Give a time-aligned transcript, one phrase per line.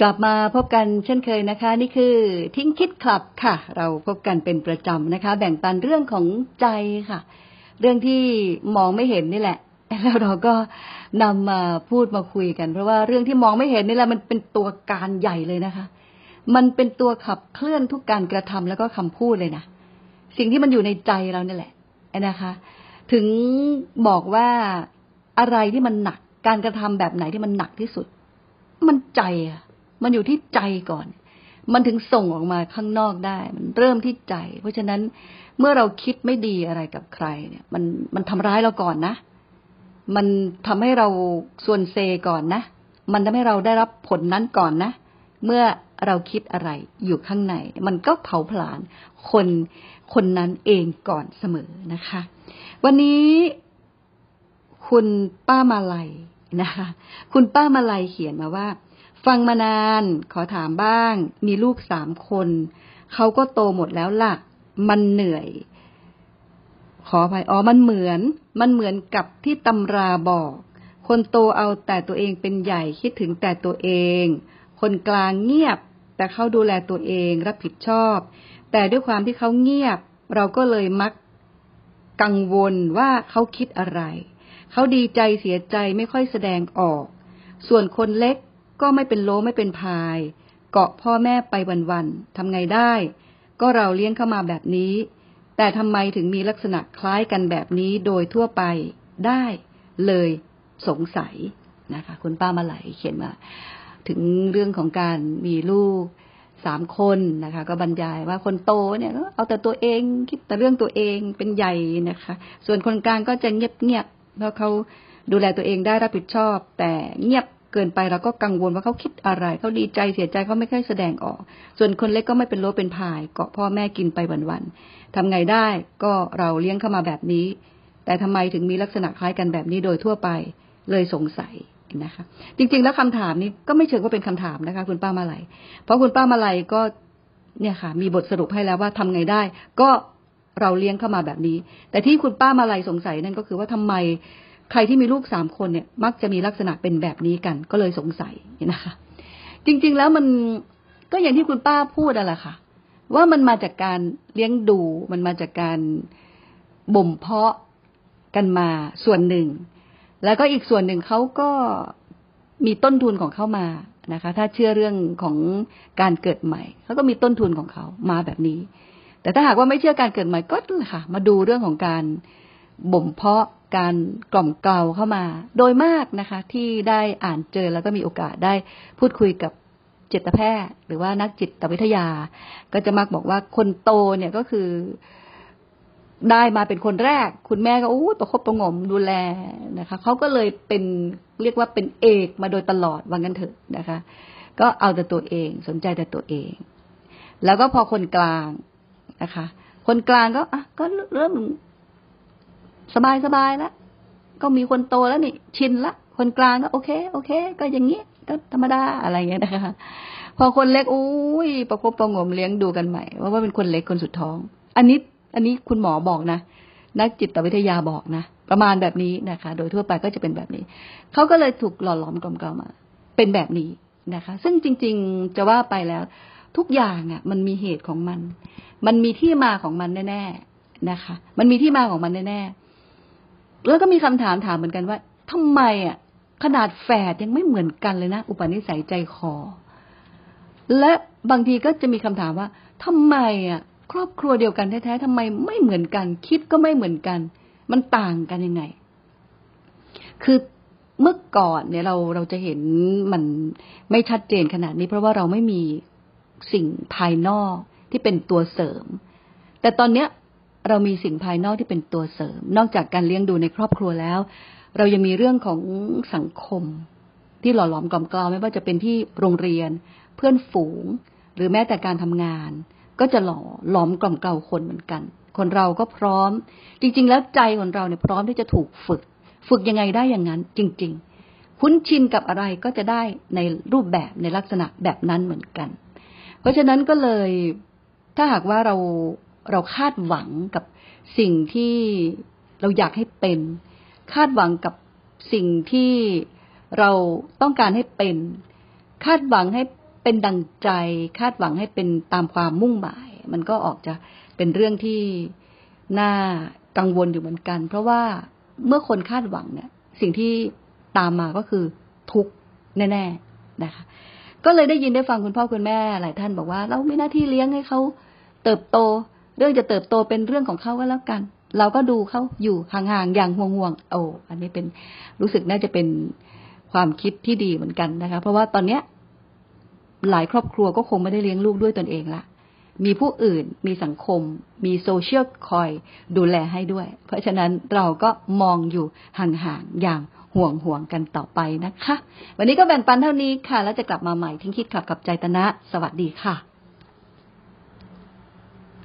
[0.00, 2.14] กลับมาพบกันเช่นเคยนะคะ นี่คือ
[2.56, 6.24] ทิ้งคิดคลับค่ะ เราพบกันเป็นประจำนะคะ แบ่งปันเรื่องของ
[6.60, 6.66] ใจ
[7.10, 7.20] ค่ะ
[7.80, 8.20] เรื่องที่
[8.76, 9.58] มองไม่เห็นนี่แหละ
[10.02, 10.54] แล้วเราก็
[11.22, 11.60] นำมา
[11.90, 15.84] พูดมาคุยกัน เพราะว่าเรื่องที่มองไม่เห็นนี่แหละมันเป็นตัวการใหญ่เลยนะคะ
[16.54, 19.64] มันเป็นตัวขับเคลื่อนทุกการกระทำแล้วก็คำพูดเลยนะ
[20.38, 21.72] สิ่งที่มันอยู่ในใจเรานี่แหละ
[22.28, 22.52] นะคะ
[23.12, 23.26] ถึง
[24.08, 24.48] บอกว่า
[25.38, 28.06] อะไรที่มันหนัก การกระทำแบบไหนที่มันหนักที่สุด
[28.88, 29.60] มันใจอะ
[30.02, 30.60] มันอยู่ที่ใจ
[30.90, 31.06] ก่อน
[31.72, 35.00] มันถึงส่งออกมาข้างนอกได้ มันเริ่มที่ใจ เพราะฉะนั้น
[35.58, 37.82] เมื่อเราคิดไม่ดีอะไรกับใครเนี่ย มัน
[38.14, 39.14] มันทำร้ายเราก่อนนะ
[40.16, 40.26] มัน
[40.66, 41.08] ทำให้เรา
[41.66, 41.96] ส่วนเซ
[42.28, 42.62] ก่อนนะ
[43.12, 44.92] มันทำให้เราได้รับผลนั้นก่อนนะ
[45.44, 45.62] เมื่อ
[46.06, 46.70] เราคิดอะไร
[47.04, 47.54] อยู่ข้างใน
[47.86, 48.78] มันก็เผาผลาญ
[49.30, 49.46] คน
[50.14, 52.20] คนนั้นเองก่อนเสมอนะคะ
[52.84, 53.24] วันนี้
[54.88, 55.06] คุณ
[55.48, 56.08] ป้ามาลัย
[56.60, 56.86] นะคะ
[57.32, 58.66] คุณป้ามาลัยเขียนมาว่า
[59.26, 61.14] ฟังมานาน ขอถามบ้าง
[61.46, 62.48] มีลูกสามคน
[63.14, 64.34] เขาก็โตหมดแล้วล่ะ
[64.88, 65.48] มันเหนื่อย
[67.08, 68.20] ขออภัยอ๋อมันเหมือน
[68.60, 70.52] มันเหมือนกับที่ตำราบอก
[71.08, 73.90] คนโตเอาแต่ตัวเองเป็นใหญ่คิดถึงแต่ตัวเอ
[74.22, 74.24] ง
[74.80, 75.78] คนกลางเงียบ
[76.16, 78.18] แต่เขาดูแลตัวเองรับผิดชอบ
[78.72, 79.98] แต่ด้วยความที่เขาเงียบ
[80.34, 81.12] เราก็เลยมัก
[82.22, 84.00] กังวลว่าเขาคิดอะไร
[84.72, 87.04] เขาดีใจเสียใจไม่ค่อยแสดงออก
[87.68, 88.36] ส่วนคนเล็ก
[88.80, 90.18] ก็ไม่เป็นโลไม่เป็นพาย
[90.72, 91.54] เกาะพ่อแม่ไป
[91.90, 92.92] วันๆทำไงได้
[93.60, 94.94] ก็เราเลี้ยงเข้ามาแบบนี้
[95.56, 98.62] แต่ทำไมถึงมีลักษณะคล้ายกันแบบนี้โดยทั่วไป
[99.26, 99.44] ได้
[100.06, 100.30] เลย
[100.88, 101.34] สงสัย
[101.94, 103.30] นะคะ คุณป้ามาไหลเขียนมา
[104.08, 104.20] ถึง
[104.52, 106.04] เรื่องของการมีลูก
[106.66, 111.74] สามคนนะคะ ก็บรรยายว่าคนโตเนี่ยเอาแต่ตัวเองคิดแต่เรื่องตัวเองเป็นใหญ่
[112.10, 112.34] นะคะ
[112.66, 114.70] ส่วนคนกลางก็จะเงียบๆเพราะเขา
[115.32, 116.92] ดูแลตัวเองได้รับผิดชอบ แต่
[117.24, 121.40] เงียบ เกินไปเราก็กังวลว่าเขาคิดอะไร เขาดีใจเสียใจเขาไม่ค่อยแสดงออก
[121.78, 124.18] ส่วนคนเล็กก็ไม่เป็นโลเป็นพายเกาะพ่อแม่กินไป
[124.50, 125.66] วันๆทำไงได้
[126.04, 127.46] ก็เราเลี้ยงเข้ามาแบบนี้
[128.04, 130.28] แต่ทำไมถึงมีลักษณะคล้ายกันแบบนี้โดยทั่วไป
[130.90, 131.54] เลยสงสัย
[132.04, 132.24] นะคะ
[132.58, 135.42] จริง ๆ แล้วคำถามนี้ก็ไม่เชิงว่าเป็นคำถามนะคะ คุณป้ามาลัย
[135.84, 136.80] เพราะคุณป้ามาลัยก็
[137.60, 139.42] เนี่ยค่ะ มีบทสรุปให้แล้วว่าทำไงได้
[139.80, 139.88] ก็
[140.60, 141.56] เราเลี้ยงเข้ามาแบบนี้
[141.90, 143.94] แต่ที่คุณป้ามาลัยสงสัยนั่นก็คือว่าทำไม
[144.70, 148.34] ใครที่มีลูกสามคนเนี่ย มักจะมีลักษณะเป็นแบบนี้กัน ก็เลยสงสัย
[148.72, 148.92] นะคะ
[149.66, 150.26] จริง ๆ แล้วมัน
[151.12, 152.54] ก็อย่างที่คุณป้าพูดอะแหละค่ะ
[153.14, 154.00] ว่ามันมาจากการ
[154.34, 154.80] เลี้ยงดู
[155.12, 155.78] มันมาจากการ
[156.94, 157.54] บ่มเพาะ
[158.36, 158.68] กันมา
[159.04, 159.46] ส่วนหนึ่ง
[160.24, 161.50] แล้วก็อีกส่วนหนึ่งเขาก็
[162.66, 163.66] มีต้นทุนของเขามา
[164.12, 165.36] นะคะ ถ้าเชื่อเรื่องของ
[166.00, 168.58] การเกิดใหม่เขาก็มีต้นทุนของเขามาแบบนี้
[169.22, 170.58] แต่ถ้าหากว่าไม่เชื่อการเกิดใหม่ก็
[170.92, 172.04] ค่ะ มาดูเรื่องของการ
[172.92, 173.44] บ่มเพาะ
[173.76, 173.94] การ
[174.32, 175.24] กล่อมเกลาเข้ามา
[175.56, 178.54] โดยมากนะคะ ที่ได้อ่านเจอแล้วก็มีโอกาสได้
[178.98, 179.52] พูดคุยกับ
[180.12, 182.06] จิตแพทย์ หรือว่านักจิตวิทยา
[182.72, 184.68] ก็จะมักบอกว่าคนโตเนี่ยก็คือ
[186.30, 189.12] ได้มาเป็นคนแรก คุณแม่ก็อู้ประคบประงมดูแล
[189.78, 190.82] นะคะเขาก็เลยเป็น
[191.42, 193.98] เรียกว่าเป็นเอกมาโดยตลอดว่างั้นเถอะนะคะ
[194.60, 196.50] ก็เอาแต่ตัวเองสนใจแต่ตัวเอง
[197.44, 198.48] แล้วก็พอคนกลาง
[199.22, 199.46] นะคะ
[199.86, 200.84] คนกลางก็อะก็
[201.14, 201.34] เริ่ม
[202.94, 203.72] สบายสบายแล้ว
[204.42, 207.30] ก็มีคนโตแล้วนี่ ชินละ คนกลางก็ โอเค โอเค
[207.60, 209.72] ก็อย่างเงี้ยก็ธรรมดาอะไรเงี้ยนะคะ
[210.38, 214.36] พอคนเล็กอุ้ยประคบประงมเลี้ยงดูกันใหม่ว่าว่าเป็นคนเล็กคนสุดท้อง
[214.76, 214.98] อันนี้
[215.34, 216.38] อันนี้คุณหมอบอกนะ
[216.98, 220.62] นักจิตวิทยาบอกนะประมาณแบบนี้นะคะ โดยทั่วไปก็จะเป็นแบบนี้
[221.12, 222.68] เขาก็เลยถูกหล่อหลอมกลมเกลามา
[223.16, 223.70] เป็นแบบนี้
[224.14, 226.02] นะคะ ซึ่งจริง ๆจะว่าไปแล้ว
[226.56, 228.20] ทุกอย่างอะ มันมีเหตุของมัน
[228.86, 232.65] มันมีที่มาของมันแน่ๆนะคะ มันมีที่มาของมันแน่ๆ
[233.66, 234.98] แล้วก็มีคำถามถามเหมือนกันว่า
[235.30, 235.96] ทำไมอะ
[236.44, 239.34] ขนาดแฝดยังไม่เหมือนกันเลยนะ อุปนิสัยใจคอ
[240.78, 240.92] และ
[241.30, 242.48] บางทีก็จะมีคำถามว่า
[242.84, 243.16] ทำไม
[243.50, 243.60] อะ
[243.92, 247.18] ครอบครัวเดียวกันแท้ๆทำไมไม่เหมือนกัน คิดก็ไม่เหมือนกัน
[247.70, 248.62] มันต่างกันยังไง
[250.24, 250.38] คือ
[251.00, 252.60] เมื่อก่อนเนี่ยเราเราจะเห็น
[253.12, 253.22] มัน
[253.90, 255.62] ไม่ชัดเจนขนาดนี้ เพราะว่าเราไม่มี
[256.52, 256.64] สิ่ง
[256.94, 257.54] ภายนอก
[257.90, 258.84] ที่เป็นตัวเสริม
[259.60, 260.06] แต่ตอนเนี้ย
[260.68, 264.18] เรามีสิ่งภายนอกที่เป็นตัวเสริม นอกจากการเลี้ยงดูในครอบครัวแล้ว
[264.76, 265.60] เรายังมีเรื่องของ
[266.14, 266.62] สังคม
[267.42, 269.70] ที่หล่อหลอมกล่อมกล่าวไม่ว่าจะเป็นที่โรงเรียน
[270.16, 270.84] เพื่อนฝูง
[271.36, 272.50] หรือแม้แต่การทำงาน
[273.00, 273.40] ก็จะหล่อ
[273.70, 275.02] หลอมกล่อมเกลาคนเหมือนกัน
[275.36, 276.30] คนเราก็พร้อม
[276.80, 279.00] จริง ๆ แล้วใจของเราเนี่ยพร้อมที่จะถูกฝึก
[279.48, 280.92] ฝึกยังไงได้อย่างนั้น จริง
[281.26, 283.02] ๆ คุ้นชินกับอะไรก็จะได้
[283.34, 283.40] ใน
[283.72, 285.68] รูปแบบในลักษณะแบบนั้นเหมือนกัน
[286.40, 287.30] เพราะฉะนั้นก็เลย
[288.16, 288.76] ถ้าหากว่าเรา
[289.50, 290.64] เราคาดหวังกับ
[291.18, 291.76] สิ่งที่
[292.60, 293.38] เราอยากให้เป็น
[294.14, 294.74] คาดหวังกับ
[295.32, 295.92] สิ่งที่
[296.78, 296.90] เรา
[297.42, 298.16] ต้องการให้เป็น
[299.04, 299.62] คาดหวังให้
[300.02, 300.70] เป็นดังใจ
[301.20, 303.94] คาดหวังให้เป็นตามความมุ่งหมาย มันก็ออกจะ
[304.36, 305.00] เป็นเรื่องที่
[306.00, 306.12] น่า
[306.78, 308.02] กังวลอยู่เหมือนกัน เพราะว่า
[308.66, 309.68] เมื่อคนคาดหวังเนี่ย
[310.00, 310.32] สิ่งที่
[310.98, 311.64] ตามมาก็คือ
[312.12, 312.32] ทุกข์
[312.76, 313.82] แน่ๆนะคะ
[314.44, 317.80] ก็เลยได้ยินได้ฟังคุณพ่อคุณแม่หลายท่านบอกว่า เราไม่หน้าที่เลี้ยงให้เขา
[318.44, 318.78] เติบโต
[319.36, 321.20] เรื่องจะเติบโตเป็นเรื่องของเขาก็แล้วกัน
[321.58, 324.64] เราก็ดูเขาอยู่ห่างๆอย่างห่วงๆโอ้อันนี้เป็น
[325.20, 325.86] รู้สึกน่าจะเป็น
[326.72, 328.80] ความคิดที่ดีเหมือนกันนะคะ เพราะว่าตอนเนี้ย
[330.10, 332.22] หลายครอบครัวก็คงไม่ได้เลี้ยงลูกด้วยตนเองละ
[332.84, 334.20] มีผู้อื่น มีสังคม
[334.64, 335.70] มีโซเชียลคอย
[336.16, 338.10] ดูแลให้ด้วย เพราะฉะนั้นเราก็
[338.42, 338.86] มองอยู่
[339.18, 340.00] ห่างๆอย่าง
[340.34, 341.96] ห่วงห่วงกันต่อไปนะคะ
[342.38, 346.55] วันนี้ก็แบ่งปันเท่านี้ค่ะ แล้วจะกลับมาใหม่ทิ้งคิดขับกับใจตนะ สวัสดีค่ะ